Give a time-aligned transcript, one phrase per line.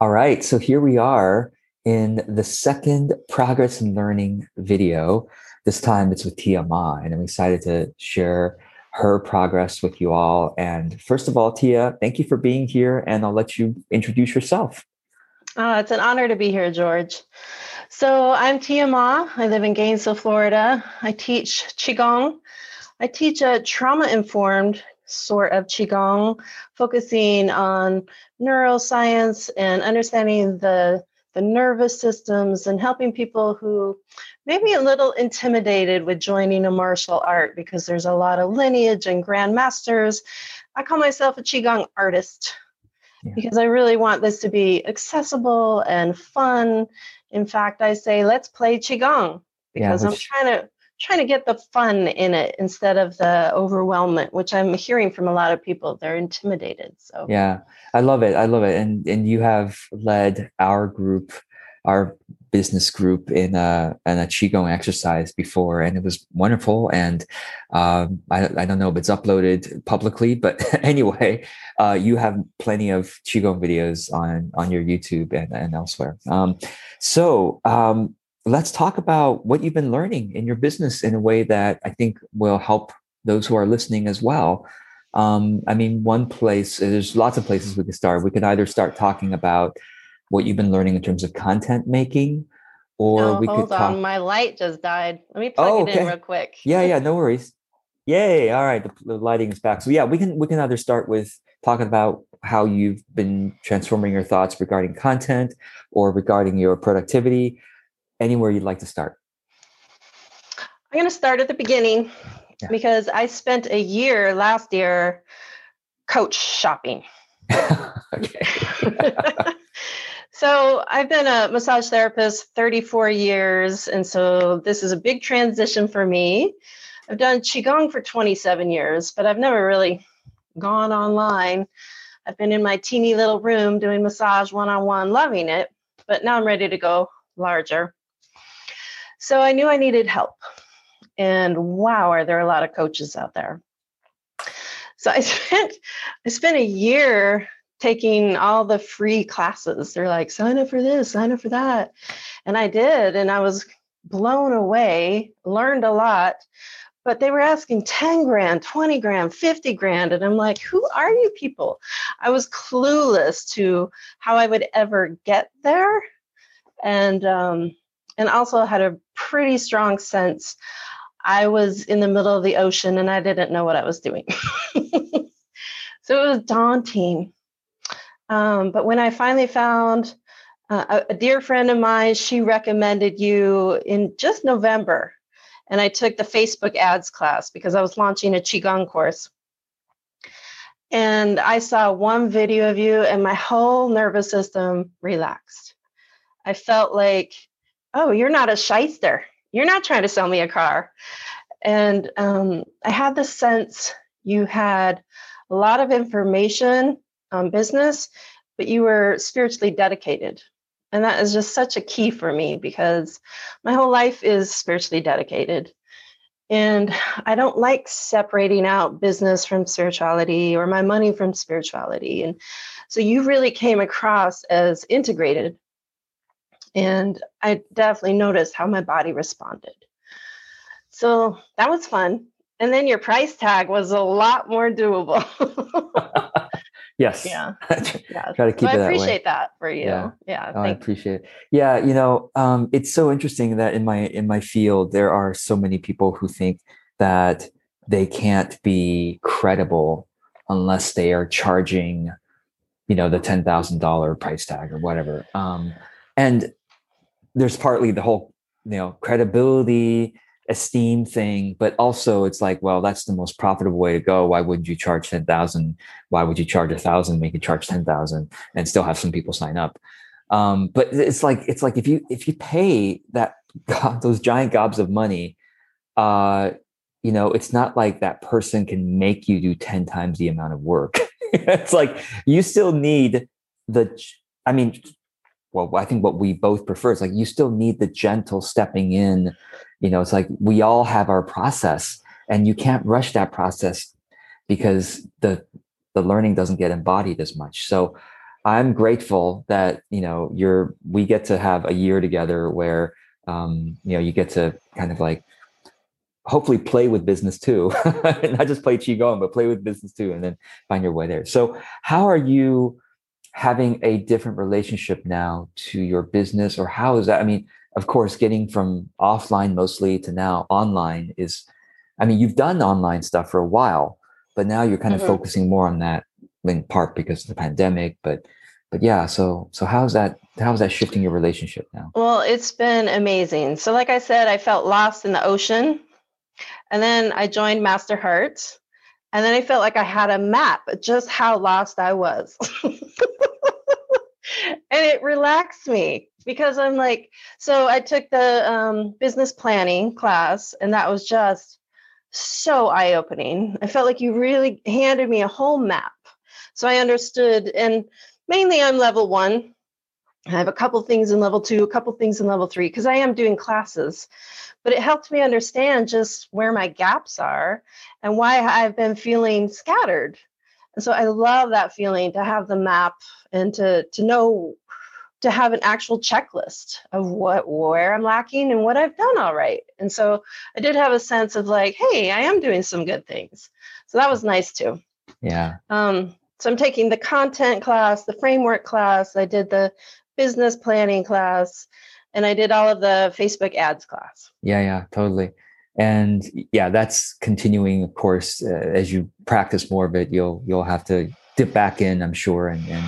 [0.00, 1.50] All right, so here we are
[1.84, 5.26] in the second progress and learning video.
[5.64, 8.58] This time it's with Tia Ma, and I'm excited to share
[8.92, 10.54] her progress with you all.
[10.56, 14.36] And first of all, Tia, thank you for being here, and I'll let you introduce
[14.36, 14.86] yourself.
[15.56, 17.20] Oh, it's an honor to be here, George.
[17.88, 19.28] So I'm Tia Ma.
[19.36, 20.84] I live in Gainesville, Florida.
[21.02, 22.36] I teach Qigong.
[23.00, 26.40] I teach a trauma informed sort of Qigong,
[26.74, 28.06] focusing on
[28.40, 31.04] neuroscience and understanding the,
[31.34, 33.98] the nervous systems and helping people who
[34.46, 38.50] may be a little intimidated with joining a martial art because there's a lot of
[38.50, 40.20] lineage and grandmasters.
[40.74, 42.54] I call myself a Qigong artist
[43.24, 43.32] yeah.
[43.34, 46.86] because I really want this to be accessible and fun.
[47.30, 49.42] In fact, I say, let's play Qigong
[49.74, 50.68] because yeah, which, I'm trying to
[51.00, 55.28] trying to get the fun in it instead of the overwhelmment which i'm hearing from
[55.28, 57.26] a lot of people they're intimidated so.
[57.28, 57.60] Yeah
[57.94, 61.32] i love it i love it and and you have led our group
[61.84, 62.16] our
[62.50, 67.24] business group in a in a qigong exercise before and it was wonderful and
[67.72, 71.44] um, I, I don't know if it's uploaded publicly but anyway
[71.78, 76.18] uh, you have plenty of qigong videos on on your youtube and, and elsewhere.
[76.28, 76.58] Um,
[77.00, 81.42] so um, let's talk about what you've been learning in your business in a way
[81.44, 82.92] that I think will help
[83.24, 84.66] those who are listening as well.
[85.14, 88.24] Um, I mean, one place, there's lots of places we could start.
[88.24, 89.76] We could either start talking about
[90.30, 92.46] what you've been learning in terms of content making,
[92.98, 93.92] or no, we hold could talk.
[93.92, 94.00] on.
[94.00, 95.20] My light just died.
[95.34, 95.92] Let me plug oh, okay.
[95.92, 96.56] it in real quick.
[96.64, 97.52] Yeah, yeah, no worries.
[98.06, 98.50] Yay!
[98.50, 99.82] All right, the, the lighting is back.
[99.82, 104.12] So yeah, we can we can either start with talking about how you've been transforming
[104.12, 105.54] your thoughts regarding content
[105.90, 107.60] or regarding your productivity
[108.20, 109.16] anywhere you'd like to start?
[110.58, 112.10] I'm going to start at the beginning
[112.62, 112.68] yeah.
[112.70, 115.22] because I spent a year last year
[116.06, 117.04] coach shopping.
[120.32, 123.88] so I've been a massage therapist 34 years.
[123.88, 126.54] And so this is a big transition for me.
[127.08, 130.04] I've done Qigong for 27 years, but I've never really
[130.58, 131.66] gone online.
[132.26, 135.70] I've been in my teeny little room doing massage one on one, loving it.
[136.06, 137.94] But now I'm ready to go larger.
[139.18, 140.36] So I knew I needed help.
[141.16, 143.60] And wow, are there a lot of coaches out there?
[144.96, 145.74] So I spent
[146.24, 147.48] I spent a year
[147.80, 149.92] taking all the free classes.
[149.92, 151.92] They're like, sign up for this, sign up for that.
[152.44, 153.66] And I did, and I was
[154.04, 156.36] blown away, learned a lot.
[157.04, 160.12] But they were asking 10 grand, 20 grand, 50 grand.
[160.12, 161.80] And I'm like, who are you people?
[162.20, 166.02] I was clueless to how I would ever get there.
[166.84, 167.74] And um,
[168.18, 170.56] and also had a pretty strong sense
[171.24, 174.00] I was in the middle of the ocean and I didn't know what I was
[174.00, 174.24] doing.
[174.74, 177.32] so it was daunting.
[178.28, 180.14] Um, but when I finally found
[180.70, 185.12] uh, a, a dear friend of mine, she recommended you in just November.
[185.70, 189.28] And I took the Facebook ads class because I was launching a Qigong course.
[190.90, 195.74] And I saw one video of you, and my whole nervous system relaxed.
[196.46, 197.34] I felt like
[197.94, 199.24] oh, you're not a shyster.
[199.52, 200.92] You're not trying to sell me a car.
[201.62, 203.94] And um, I had the sense
[204.24, 205.02] you had
[205.50, 206.98] a lot of information
[207.32, 208.08] on business,
[208.56, 210.42] but you were spiritually dedicated.
[210.92, 213.20] And that is just such a key for me because
[213.64, 215.72] my whole life is spiritually dedicated.
[216.50, 216.94] And
[217.26, 222.22] I don't like separating out business from spirituality or my money from spirituality.
[222.22, 222.40] And
[222.88, 225.58] so you really came across as integrated
[226.74, 229.74] and I definitely noticed how my body responded.
[230.90, 232.26] So that was fun.
[232.60, 235.24] And then your price tag was a lot more doable.
[236.98, 237.24] yes.
[237.24, 237.52] Yeah.
[238.10, 238.32] yeah.
[238.32, 239.84] Try to keep so it I appreciate that, that, for you.
[239.84, 240.10] Yeah.
[240.26, 240.52] Yeah.
[240.54, 241.28] Oh, I appreciate it.
[241.52, 241.78] Yeah.
[241.78, 245.56] You know, um, it's so interesting that in my in my field there are so
[245.56, 246.60] many people who think
[246.98, 247.48] that
[247.86, 250.08] they can't be credible
[250.48, 252.10] unless they are charging,
[252.88, 255.24] you know, the ten thousand dollar price tag or whatever.
[255.32, 255.74] Um,
[256.16, 256.52] and
[257.40, 258.32] there's partly the whole
[258.64, 260.14] you know credibility
[260.50, 264.26] esteem thing but also it's like well that's the most profitable way to go.
[264.26, 265.76] Why wouldn't you charge 10,000
[266.08, 269.32] why would you charge a thousand make it charge 10,000 and still have some people
[269.32, 269.78] sign up?
[270.30, 273.34] Um, but it's like it's like if you if you pay that
[274.02, 275.36] those giant gobs of money
[275.96, 276.50] uh
[277.02, 280.52] you know it's not like that person can make you do 10 times the amount
[280.52, 280.94] of work.
[281.30, 283.28] It's like you still need
[283.68, 284.02] the
[284.46, 284.80] i mean
[285.66, 288.92] well, I think what we both prefer is like you still need the gentle stepping
[288.92, 289.34] in.
[289.80, 293.94] You know, it's like we all have our process and you can't rush that process
[294.48, 295.44] because the
[295.94, 297.66] the learning doesn't get embodied as much.
[297.66, 297.96] So
[298.44, 302.94] I'm grateful that you know you're we get to have a year together where
[303.26, 305.24] um, you know you get to kind of like
[306.24, 310.22] hopefully play with business too, not just play qigong, but play with business too, and
[310.22, 310.36] then
[310.68, 311.24] find your way there.
[311.24, 312.78] So, how are you
[313.38, 317.20] having a different relationship now to your business, or how is that?
[317.20, 317.46] I mean,
[317.76, 321.44] of course, getting from offline mostly to now online is,
[322.00, 323.98] I mean, you've done online stuff for a while,
[324.34, 325.12] but now you're kind of mm-hmm.
[325.14, 326.02] focusing more on that
[326.42, 328.26] in part because of the pandemic, but
[328.70, 332.86] but yeah so so how's that how's that shifting your relationship now well it's been
[332.86, 335.80] amazing so like i said i felt lost in the ocean
[336.70, 338.58] and then i joined MasterHeart
[339.14, 342.36] and then i felt like i had a map just how lost i was
[344.70, 350.54] and it relaxed me because i'm like so i took the um, business planning class
[350.60, 351.58] and that was just
[352.10, 355.92] so eye-opening i felt like you really handed me a whole map
[356.54, 357.84] so i understood and
[358.28, 359.54] mainly I'm level one.
[360.26, 362.86] I have a couple things in level two, a couple things in level three, because
[362.86, 364.08] I am doing classes.
[364.62, 367.62] But it helped me understand just where my gaps are
[368.02, 370.18] and why I've been feeling scattered.
[370.78, 372.94] And so I love that feeling to have the map
[373.32, 374.54] and to to know
[375.22, 379.34] to have an actual checklist of what where I'm lacking and what I've done all
[379.34, 379.62] right.
[379.80, 380.22] And so
[380.56, 383.50] I did have a sense of like, hey, I am doing some good things.
[383.88, 384.80] So that was nice too.
[385.20, 385.56] Yeah.
[385.68, 389.72] Um, so I'm taking the content class, the framework class, I did the
[390.16, 391.66] business planning class,
[392.14, 394.30] and I did all of the Facebook ads class.
[394.44, 395.32] Yeah, yeah, totally.
[395.78, 400.64] And yeah, that's continuing, of course, uh, as you practice more of it, you'll you'll
[400.64, 402.84] have to dip back in, I'm sure, and and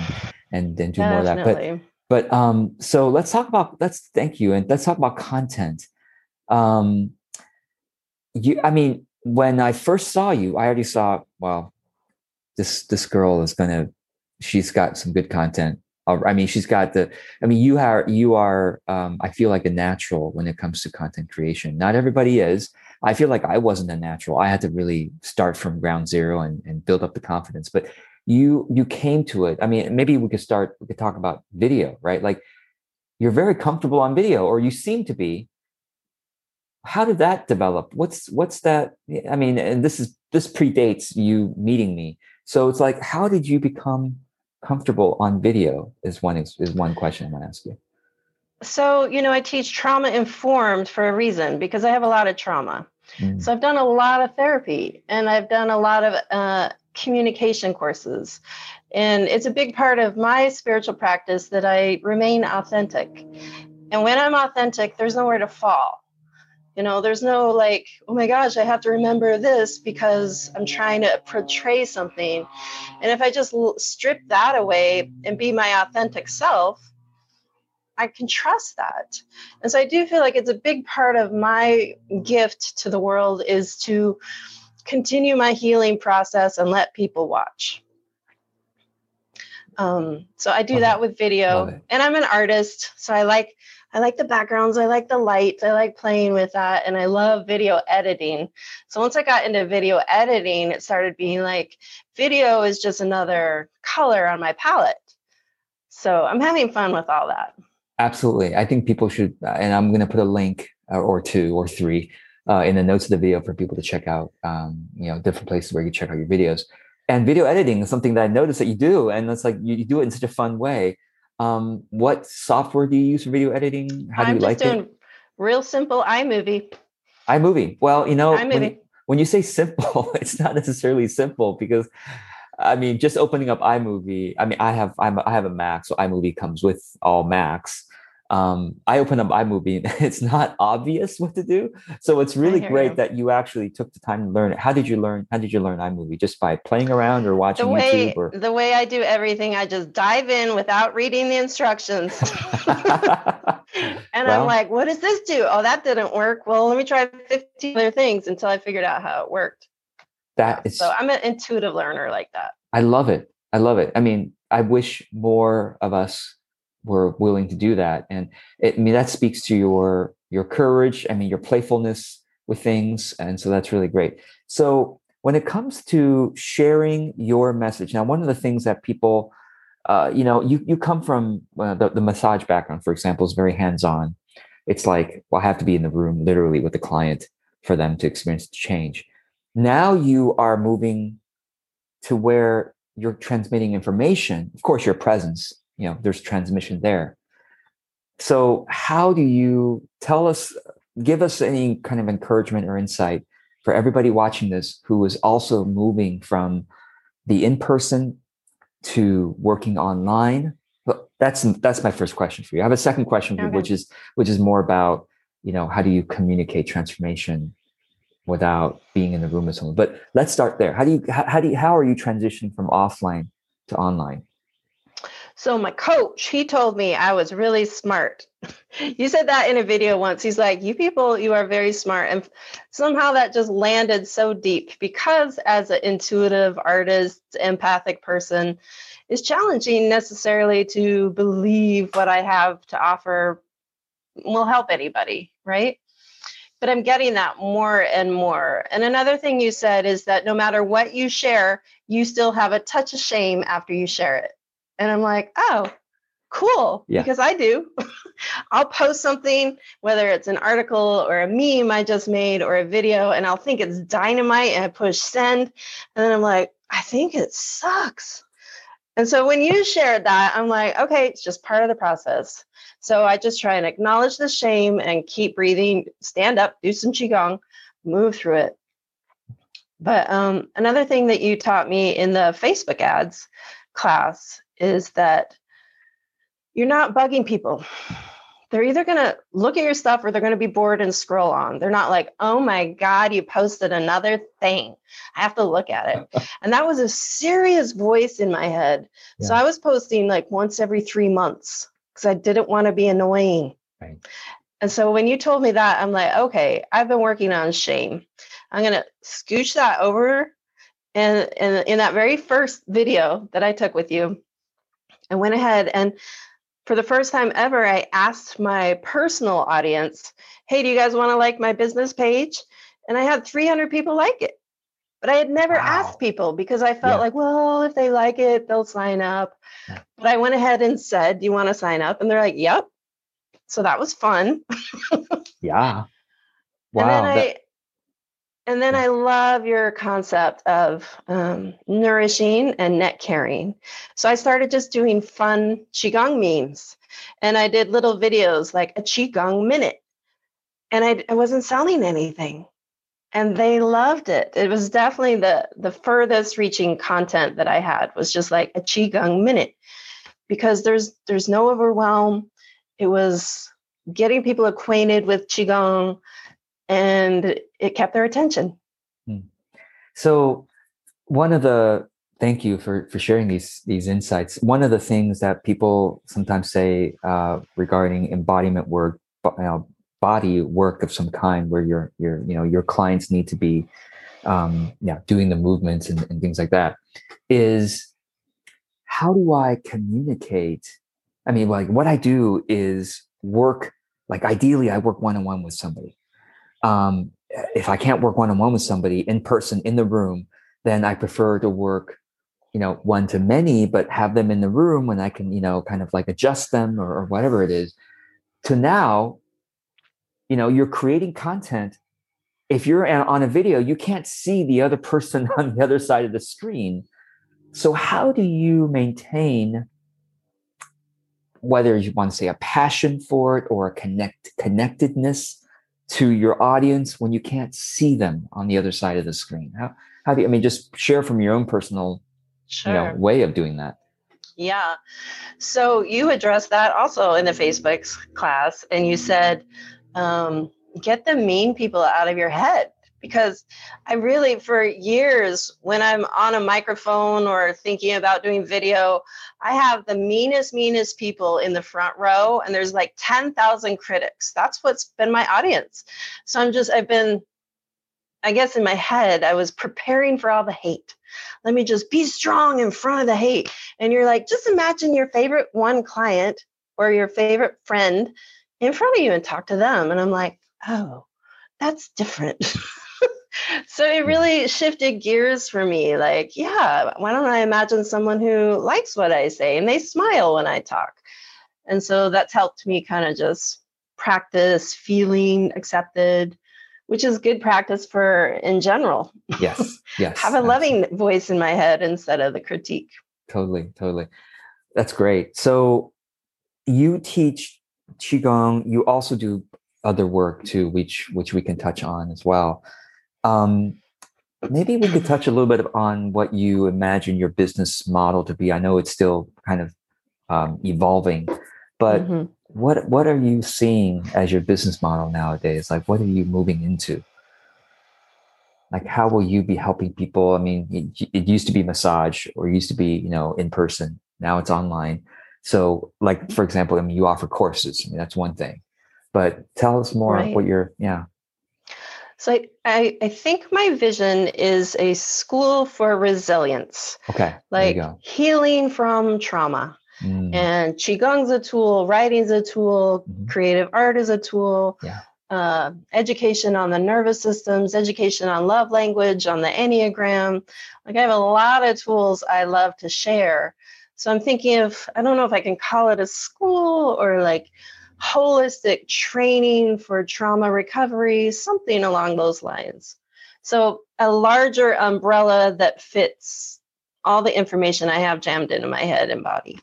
[0.51, 1.43] and then do Definitely.
[1.43, 1.79] more of that.
[2.09, 5.87] But but um, so let's talk about let's thank you, and let's talk about content.
[6.49, 7.11] Um,
[8.33, 11.73] you, I mean, when I first saw you, I already saw well
[12.57, 13.89] this this girl is gonna
[14.41, 17.09] she's got some good content i mean she's got the
[17.43, 20.81] i mean you are you are um, i feel like a natural when it comes
[20.81, 21.77] to content creation.
[21.77, 22.69] Not everybody is.
[23.03, 24.39] I feel like i wasn't a natural.
[24.39, 27.69] I had to really start from ground zero and, and build up the confidence.
[27.69, 27.91] But
[28.25, 29.59] you you came to it.
[29.61, 32.21] I mean maybe we could start we could talk about video right?
[32.21, 32.41] Like
[33.19, 35.47] you're very comfortable on video or you seem to be.
[36.83, 37.93] How did that develop?
[37.93, 38.93] What's what's that?
[39.29, 42.17] I mean and this is this predates you meeting me.
[42.45, 44.17] So it's like, how did you become
[44.61, 45.93] comfortable on video?
[46.03, 47.77] Is one is, is one question I want to ask you.
[48.63, 52.27] So you know, I teach trauma informed for a reason because I have a lot
[52.27, 52.87] of trauma.
[53.17, 53.41] Mm.
[53.41, 57.73] So I've done a lot of therapy and I've done a lot of uh, communication
[57.73, 58.39] courses.
[58.93, 63.25] And it's a big part of my spiritual practice that I remain authentic.
[63.91, 66.00] And when I'm authentic, there's nowhere to fall.
[66.81, 70.65] You know, there's no like, oh my gosh, I have to remember this because I'm
[70.65, 72.47] trying to portray something.
[72.99, 76.81] And if I just strip that away and be my authentic self,
[77.99, 79.15] I can trust that.
[79.61, 82.99] And so I do feel like it's a big part of my gift to the
[82.99, 84.17] world is to
[84.83, 87.83] continue my healing process and let people watch.
[89.77, 93.55] Um, so I do that with video, and I'm an artist, so I like
[93.93, 97.05] I like the backgrounds, I like the lights, I like playing with that, and I
[97.05, 98.47] love video editing.
[98.87, 101.77] So once I got into video editing, it started being like
[102.15, 104.95] video is just another color on my palette.
[105.89, 107.53] So I'm having fun with all that.
[107.99, 108.55] Absolutely.
[108.55, 111.55] I think people should, uh, and I'm going to put a link uh, or two
[111.55, 112.11] or three
[112.49, 115.19] uh, in the notes of the video for people to check out, um, you know,
[115.19, 116.63] different places where you check out your videos.
[117.07, 119.09] And video editing is something that I noticed that you do.
[119.09, 120.97] And it's like you, you do it in such a fun way.
[121.41, 124.09] Um, what software do you use for video editing?
[124.13, 124.93] How do I'm you like it?
[125.39, 126.71] Real simple iMovie.
[127.27, 127.77] iMovie.
[127.81, 131.89] Well, you know, when, when you say simple, it's not necessarily simple because
[132.59, 134.35] I mean, just opening up iMovie.
[134.37, 137.87] I mean, I have I'm, I have a Mac, so iMovie comes with all Macs
[138.31, 141.69] um, I open up iMovie and it's not obvious what to do.
[141.99, 142.95] So it's really great you.
[142.95, 144.57] that you actually took the time to learn it.
[144.57, 145.27] How did you learn?
[145.31, 146.17] How did you learn iMovie?
[146.17, 148.17] Just by playing around or watching the way, YouTube?
[148.17, 148.31] Or?
[148.33, 152.17] The way I do everything, I just dive in without reading the instructions.
[152.67, 155.45] and well, I'm like, what does this do?
[155.49, 156.47] Oh, that didn't work.
[156.47, 159.67] Well, let me try 15 other things until I figured out how it worked.
[160.37, 162.51] That is so I'm an intuitive learner like that.
[162.71, 163.29] I love it.
[163.51, 163.91] I love it.
[163.93, 166.37] I mean, I wish more of us
[166.83, 168.05] were willing to do that.
[168.09, 172.61] And it, i mean that speaks to your your courage i mean your playfulness with
[172.61, 174.19] things and so that's really great.
[174.47, 179.31] So when it comes to sharing your message now one of the things that people
[179.87, 183.33] uh, you know you you come from uh, the, the massage background for example is
[183.33, 184.15] very hands-on.
[184.67, 187.25] It's like well i have to be in the room literally with the client
[187.63, 189.05] for them to experience the change.
[189.53, 191.19] Now you are moving
[192.03, 194.51] to where you're transmitting information.
[194.55, 197.17] Of course your presence you know there's transmission there.
[198.19, 200.55] So how do you tell us
[201.01, 203.25] give us any kind of encouragement or insight
[203.63, 206.67] for everybody watching this who is also moving from
[207.25, 208.19] the in-person
[208.83, 210.53] to working online?
[210.85, 212.61] But that's that's my first question for you.
[212.61, 215.07] I have a second question you which is which is more about
[215.41, 217.55] you know how do you communicate transformation
[218.27, 219.75] without being in the room with someone?
[219.75, 220.73] But let's start there.
[220.73, 223.29] How do you how, how do you how are you transitioning from offline
[223.69, 224.27] to online
[225.41, 228.27] so my coach, he told me I was really smart.
[228.79, 230.21] you said that in a video once.
[230.21, 232.29] He's like, "You people, you are very smart." And
[232.69, 238.59] somehow that just landed so deep because as an intuitive artist, empathic person,
[239.09, 243.41] it's challenging necessarily to believe what I have to offer
[244.23, 245.79] will help anybody, right?
[246.59, 248.63] But I'm getting that more and more.
[248.69, 252.51] And another thing you said is that no matter what you share, you still have
[252.51, 254.33] a touch of shame after you share it.
[254.79, 255.71] And I'm like, oh,
[256.29, 256.85] cool.
[256.87, 257.01] Yeah.
[257.01, 257.69] Because I do.
[258.51, 262.65] I'll post something, whether it's an article or a meme I just made or a
[262.65, 265.41] video, and I'll think it's dynamite and I push send.
[265.95, 268.23] And then I'm like, I think it sucks.
[268.97, 272.43] And so when you shared that, I'm like, okay, it's just part of the process.
[272.79, 276.91] So I just try and acknowledge the shame and keep breathing, stand up, do some
[276.91, 277.39] Qigong,
[277.85, 278.57] move through it.
[279.79, 283.27] But um, another thing that you taught me in the Facebook ads
[283.73, 285.35] class is that
[286.53, 287.65] you're not bugging people.
[288.49, 290.93] They're either going to look at your stuff or they're going to be bored and
[290.93, 291.59] scroll on.
[291.59, 294.75] They're not like, oh my God, you posted another thing.
[295.15, 296.27] I have to look at it.
[296.41, 298.89] and that was a serious voice in my head.
[299.19, 299.27] Yeah.
[299.27, 302.89] So I was posting like once every three months because I didn't want to be
[302.89, 303.55] annoying.
[303.79, 303.97] Right.
[304.59, 308.05] And so when you told me that, I'm like, okay, I've been working on shame.
[308.51, 310.29] I'm going to scooch that over.
[310.93, 314.21] And, and in that very first video that I took with you,
[315.11, 315.93] I went ahead and
[316.65, 320.13] for the first time ever, I asked my personal audience,
[320.47, 322.39] Hey, do you guys want to like my business page?
[322.87, 324.39] And I had 300 people like it.
[325.01, 325.63] But I had never wow.
[325.63, 326.99] asked people because I felt yeah.
[326.99, 329.37] like, well, if they like it, they'll sign up.
[329.97, 332.01] But I went ahead and said, Do you want to sign up?
[332.01, 332.67] And they're like, Yep.
[333.47, 334.41] So that was fun.
[335.41, 335.85] yeah.
[336.71, 336.83] Wow.
[336.83, 337.35] And then I
[338.47, 343.55] and then I love your concept of um, nourishing and net caring.
[343.95, 346.75] So I started just doing fun Qigong memes.
[347.21, 349.81] And I did little videos like a Qigong minute.
[350.71, 352.47] And I, I wasn't selling anything.
[353.13, 354.33] And they loved it.
[354.35, 358.61] It was definitely the, the furthest reaching content that I had was just like a
[358.61, 359.55] Qigong minute
[360.27, 362.31] because there's there's no overwhelm.
[362.79, 363.51] It was
[363.91, 365.99] getting people acquainted with Qigong
[366.71, 368.57] and it kept their attention.
[369.05, 369.19] Hmm.
[369.93, 370.47] So,
[371.05, 371.89] one of the
[372.21, 374.41] thank you for for sharing these these insights.
[374.41, 378.99] One of the things that people sometimes say uh, regarding embodiment work,
[379.37, 379.67] know,
[379.99, 383.67] body work of some kind, where your your you know your clients need to be
[384.23, 386.77] um, yeah doing the movements and, and things like that,
[387.29, 387.93] is
[388.85, 390.65] how do I communicate?
[391.27, 393.73] I mean, like what I do is work.
[394.07, 395.97] Like ideally, I work one on one with somebody
[396.63, 397.11] um,
[397.55, 400.27] if I can't work one on one with somebody in person in the room,
[400.63, 401.97] then I prefer to work,
[402.53, 405.41] you know, one to many, but have them in the room when I can, you
[405.41, 407.73] know, kind of like adjust them or, or whatever it is.
[408.45, 409.19] To now,
[410.29, 411.77] you know, you're creating content.
[412.49, 416.05] If you're on a video, you can't see the other person on the other side
[416.05, 416.83] of the screen.
[417.53, 419.65] So, how do you maintain
[421.41, 425.40] whether you want to say a passion for it or a connect connectedness
[425.91, 429.53] to your audience when you can't see them on the other side of the screen?
[429.57, 432.01] How how do you, I mean just share from your own personal
[432.47, 432.73] sure.
[432.73, 433.77] you know way of doing that?
[434.37, 434.75] Yeah.
[435.37, 439.43] So you addressed that also in the Facebook class and you said
[439.95, 440.49] um,
[440.81, 443.43] get the mean people out of your head because
[443.87, 449.01] I really, for years, when I'm on a microphone or thinking about doing video,
[449.41, 454.31] I have the meanest, meanest people in the front row, and there's like 10,000 critics.
[454.33, 455.83] That's what's been my audience.
[456.25, 457.21] So I'm just, I've been,
[458.23, 460.95] I guess in my head, I was preparing for all the hate.
[461.43, 463.51] Let me just be strong in front of the hate.
[463.79, 466.39] And you're like, just imagine your favorite one client
[466.77, 468.15] or your favorite friend
[468.59, 469.89] in front of you and talk to them.
[469.91, 471.05] And I'm like, oh,
[471.59, 472.55] that's different.
[473.67, 474.07] so it mm.
[474.07, 475.97] really shifted gears for me.
[475.97, 480.35] Like, yeah, why don't I imagine someone who likes what I say and they smile
[480.35, 480.93] when I talk?
[481.67, 483.59] And so that's helped me kind of just
[483.97, 486.37] practice feeling accepted,
[486.87, 489.13] which is good practice for in general.
[489.39, 490.17] Yes, yes.
[490.19, 492.89] Have a loving voice in my head instead of the critique.
[493.29, 494.07] Totally, totally.
[494.75, 495.37] That's great.
[495.37, 495.93] So
[496.65, 497.59] you teach
[497.99, 498.63] qigong.
[498.65, 499.43] You also do
[499.83, 502.63] other work too, which which we can touch on as well.
[503.23, 503.81] Um,
[504.49, 508.33] maybe we could touch a little bit on what you imagine your business model to
[508.33, 508.51] be.
[508.51, 509.75] I know it's still kind of
[510.29, 511.27] um, evolving,
[511.77, 512.25] but mm-hmm.
[512.47, 515.69] what what are you seeing as your business model nowadays?
[515.69, 517.03] Like, what are you moving into?
[518.71, 520.33] Like, how will you be helping people?
[520.33, 523.49] I mean, it, it used to be massage, or used to be you know in
[523.49, 523.99] person.
[524.19, 525.03] Now it's online.
[525.43, 527.83] So, like for example, I mean, you offer courses.
[527.85, 528.61] I mean, that's one thing.
[529.13, 530.33] But tell us more right.
[530.33, 531.05] what you're yeah.
[532.21, 536.99] So I, I think my vision is a school for resilience.
[537.09, 537.33] Okay.
[537.49, 539.79] Like healing from trauma.
[540.03, 540.35] Mm.
[540.35, 543.25] And Qigong's a tool, writing's a tool, mm-hmm.
[543.25, 544.77] creative art is a tool.
[544.83, 544.99] Yeah.
[545.31, 550.43] Uh, education on the nervous systems, education on love language, on the Enneagram.
[550.85, 553.55] Like I have a lot of tools I love to share.
[553.95, 557.23] So I'm thinking of, I don't know if I can call it a school or
[557.23, 557.47] like
[558.01, 562.95] holistic training for trauma recovery, something along those lines.
[563.43, 566.59] So, a larger umbrella that fits
[567.03, 569.59] all the information I have jammed into my head and body.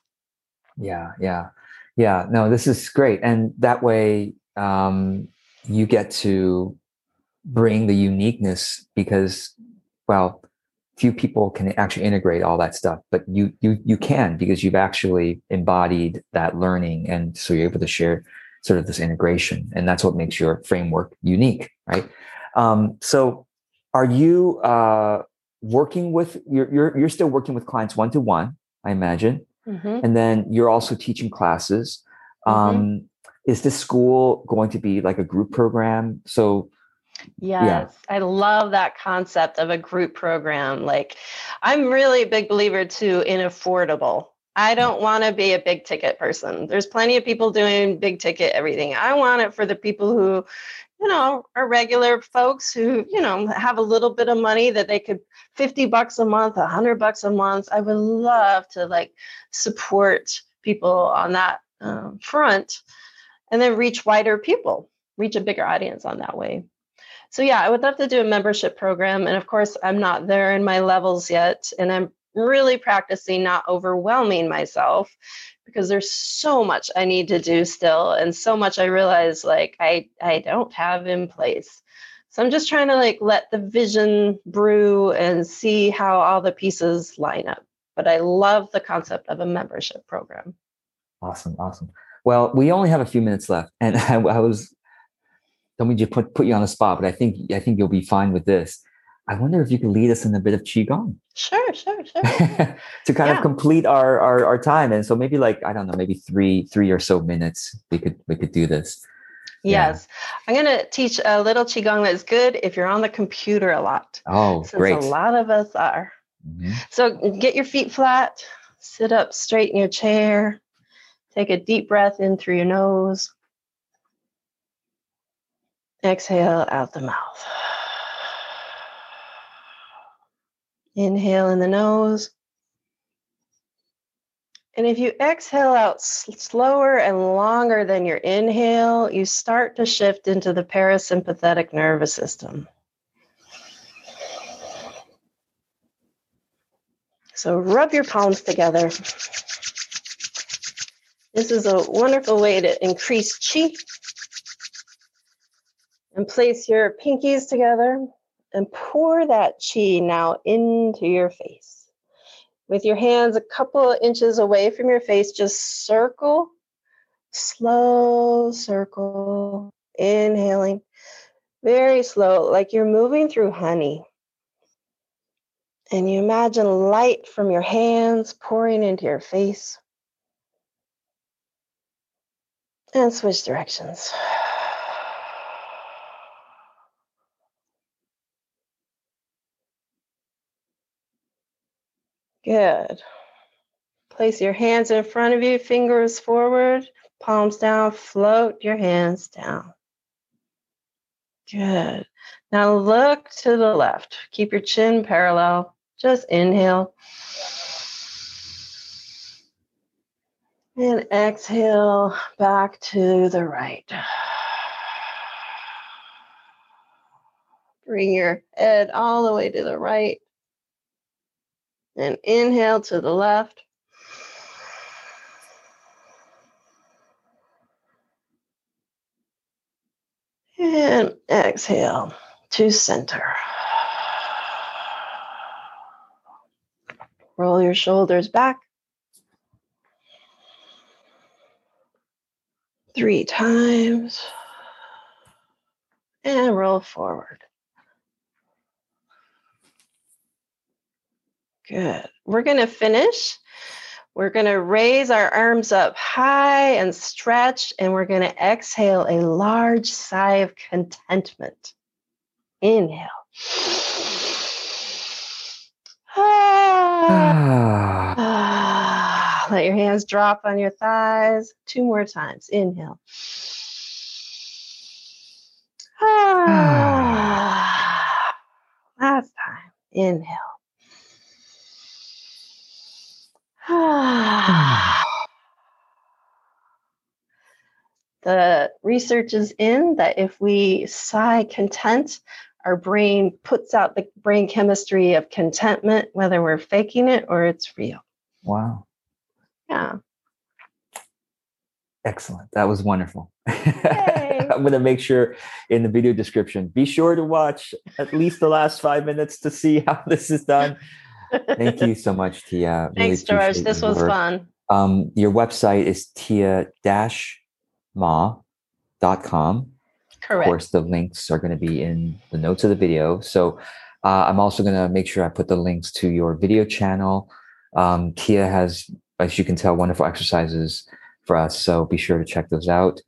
[0.77, 1.49] Yeah, yeah,
[1.97, 2.27] yeah.
[2.31, 3.21] No, this is great.
[3.23, 5.29] And that way, um,
[5.65, 6.77] you get to
[7.45, 9.55] bring the uniqueness because,
[10.07, 10.43] well,
[10.99, 14.75] few people can actually integrate all that stuff but you you you can because you've
[14.75, 17.09] actually embodied that learning.
[17.09, 18.25] And so you're able to share
[18.63, 19.71] sort of this integration.
[19.75, 22.09] And that's what makes your framework unique right?
[22.57, 23.47] Um, so
[23.95, 25.23] are you uh,
[25.63, 29.45] working with you're, you're you're still working with clients one to one i imagine.
[29.67, 30.01] Mm-hmm.
[30.03, 32.03] and then you're also teaching classes.
[32.47, 32.77] Mm-hmm.
[32.77, 33.09] um,
[33.47, 36.23] is this school going to be like a group program?
[36.27, 36.71] So
[37.41, 38.17] Yes, yeah.
[38.17, 40.85] I love that concept of a group program.
[40.85, 41.17] Like,
[41.63, 44.29] I'm really a big believer too in affordable.
[44.57, 46.67] I don't want to be a big ticket person.
[46.67, 48.95] There's plenty of people doing big ticket everything.
[48.95, 50.45] I want it for the people who,
[51.01, 54.89] you know, are regular folks who, you know, have a little bit of money that
[54.89, 55.21] they could
[55.55, 57.69] 50 bucks a month, 100 bucks a month.
[57.71, 59.13] I would love to like
[59.53, 62.83] support people on that um, front
[63.53, 66.65] and then reach wider people, reach a bigger audience on that way.
[67.31, 69.27] So yeah, I would love to do a membership program.
[69.27, 71.71] And of course, I'm not there in my levels yet.
[71.79, 75.15] And I'm really practicing not overwhelming myself
[75.67, 79.77] because there's so much I need to do still and so much I realize like
[79.81, 81.83] I I don't have in place.
[82.31, 86.53] So I'm just trying to like let the vision brew and see how all the
[86.53, 87.65] pieces line up.
[87.97, 90.55] But I love the concept of a membership program.
[91.21, 91.91] Awesome, awesome.
[92.25, 94.75] Well, we only have a few minutes left, and I, I was
[95.79, 97.89] don't mean to put put you on the spot, but I think I think you'll
[97.89, 98.83] be fine with this.
[99.29, 101.15] I wonder if you could lead us in a bit of qigong.
[101.35, 102.23] Sure, sure, sure.
[103.07, 103.37] to kind yeah.
[103.37, 106.65] of complete our, our our time, and so maybe like I don't know, maybe three
[106.65, 109.07] three or so minutes we could we could do this.
[109.65, 110.59] Yes, yeah.
[110.59, 113.81] I'm going to teach a little qigong that's good if you're on the computer a
[113.81, 114.23] lot.
[114.27, 114.97] Oh, since great!
[114.97, 116.13] A lot of us are.
[116.49, 116.73] Mm-hmm.
[116.91, 118.43] So get your feet flat,
[118.79, 120.61] sit up straight in your chair,
[121.35, 123.33] take a deep breath in through your nose.
[126.05, 127.45] Exhale out the mouth.
[130.95, 132.31] Inhale in the nose.
[134.77, 140.29] And if you exhale out slower and longer than your inhale, you start to shift
[140.29, 142.69] into the parasympathetic nervous system.
[147.35, 148.91] So rub your palms together.
[151.35, 153.73] This is a wonderful way to increase chi
[156.19, 158.05] and place your pinkies together
[158.53, 161.89] and pour that chi now into your face.
[162.69, 166.51] With your hands a couple of inches away from your face, just circle,
[167.31, 170.81] slow circle, inhaling,
[171.63, 174.03] very slow, like you're moving through honey.
[175.93, 179.79] And you imagine light from your hands pouring into your face.
[182.93, 184.13] And switch directions.
[192.49, 193.03] Good.
[194.09, 196.89] Place your hands in front of you, fingers forward,
[197.21, 199.75] palms down, float your hands down.
[201.53, 202.07] Good.
[202.51, 204.17] Now look to the left.
[204.31, 205.77] Keep your chin parallel.
[206.01, 206.95] Just inhale.
[210.79, 213.93] And exhale back to the right.
[217.87, 220.19] Bring your head all the way to the right.
[221.99, 223.61] And inhale to the left.
[230.59, 232.15] And exhale
[232.51, 233.35] to center.
[237.37, 238.59] Roll your shoulders back.
[242.95, 244.25] Three times.
[246.25, 247.43] And roll forward.
[251.69, 252.09] Good.
[252.25, 253.37] We're going to finish.
[254.15, 259.07] We're going to raise our arms up high and stretch, and we're going to exhale
[259.09, 261.75] a large sigh of contentment.
[262.61, 263.07] Inhale.
[266.17, 268.15] Ah.
[268.19, 269.49] Ah.
[269.51, 271.53] Let your hands drop on your thighs.
[271.67, 272.49] Two more times.
[272.49, 272.99] Inhale.
[276.01, 276.75] Ah.
[279.01, 279.71] Last time.
[279.93, 280.48] Inhale.
[288.29, 292.21] The research is in that if we sigh content,
[292.67, 297.73] our brain puts out the brain chemistry of contentment, whether we're faking it or it's
[297.79, 298.01] real.
[298.45, 298.85] Wow.
[299.71, 299.97] Yeah.
[302.05, 302.51] Excellent.
[302.53, 303.33] That was wonderful.
[303.47, 305.35] I'm going to make sure
[305.71, 309.51] in the video description, be sure to watch at least the last five minutes to
[309.51, 310.77] see how this is done.
[311.33, 312.91] Thank you so much, Tia.
[312.95, 313.57] Really Thanks, George.
[313.57, 314.11] This was work.
[314.11, 314.49] fun.
[314.69, 316.09] Um, your website is
[317.95, 319.73] tia-ma.com.
[320.21, 320.47] Correct.
[320.47, 323.21] Of course, the links are going to be in the notes of the video.
[323.21, 323.59] So
[324.05, 327.31] uh, I'm also going to make sure I put the links to your video channel.
[327.77, 330.89] Um, Tia has, as you can tell, wonderful exercises
[331.25, 331.59] for us.
[331.59, 333.01] So be sure to check those out.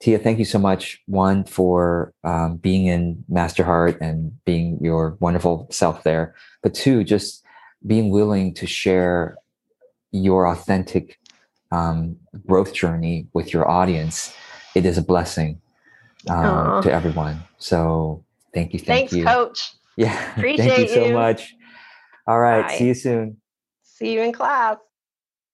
[0.00, 1.00] Tia, thank you so much.
[1.06, 7.44] One for um, being in MasterHeart and being your wonderful self there, but two, just
[7.84, 9.36] being willing to share
[10.12, 11.18] your authentic
[11.70, 14.34] um, growth journey with your audience.
[14.74, 15.60] It is a blessing
[16.28, 17.42] um, to everyone.
[17.58, 18.78] So thank you.
[18.78, 19.24] Thank Thanks, you.
[19.24, 19.74] coach.
[19.98, 20.30] Yeah.
[20.30, 21.56] Appreciate thank you so much.
[22.28, 22.68] All right.
[22.68, 22.74] Bye.
[22.76, 23.40] See you soon.
[23.82, 24.76] See you in class.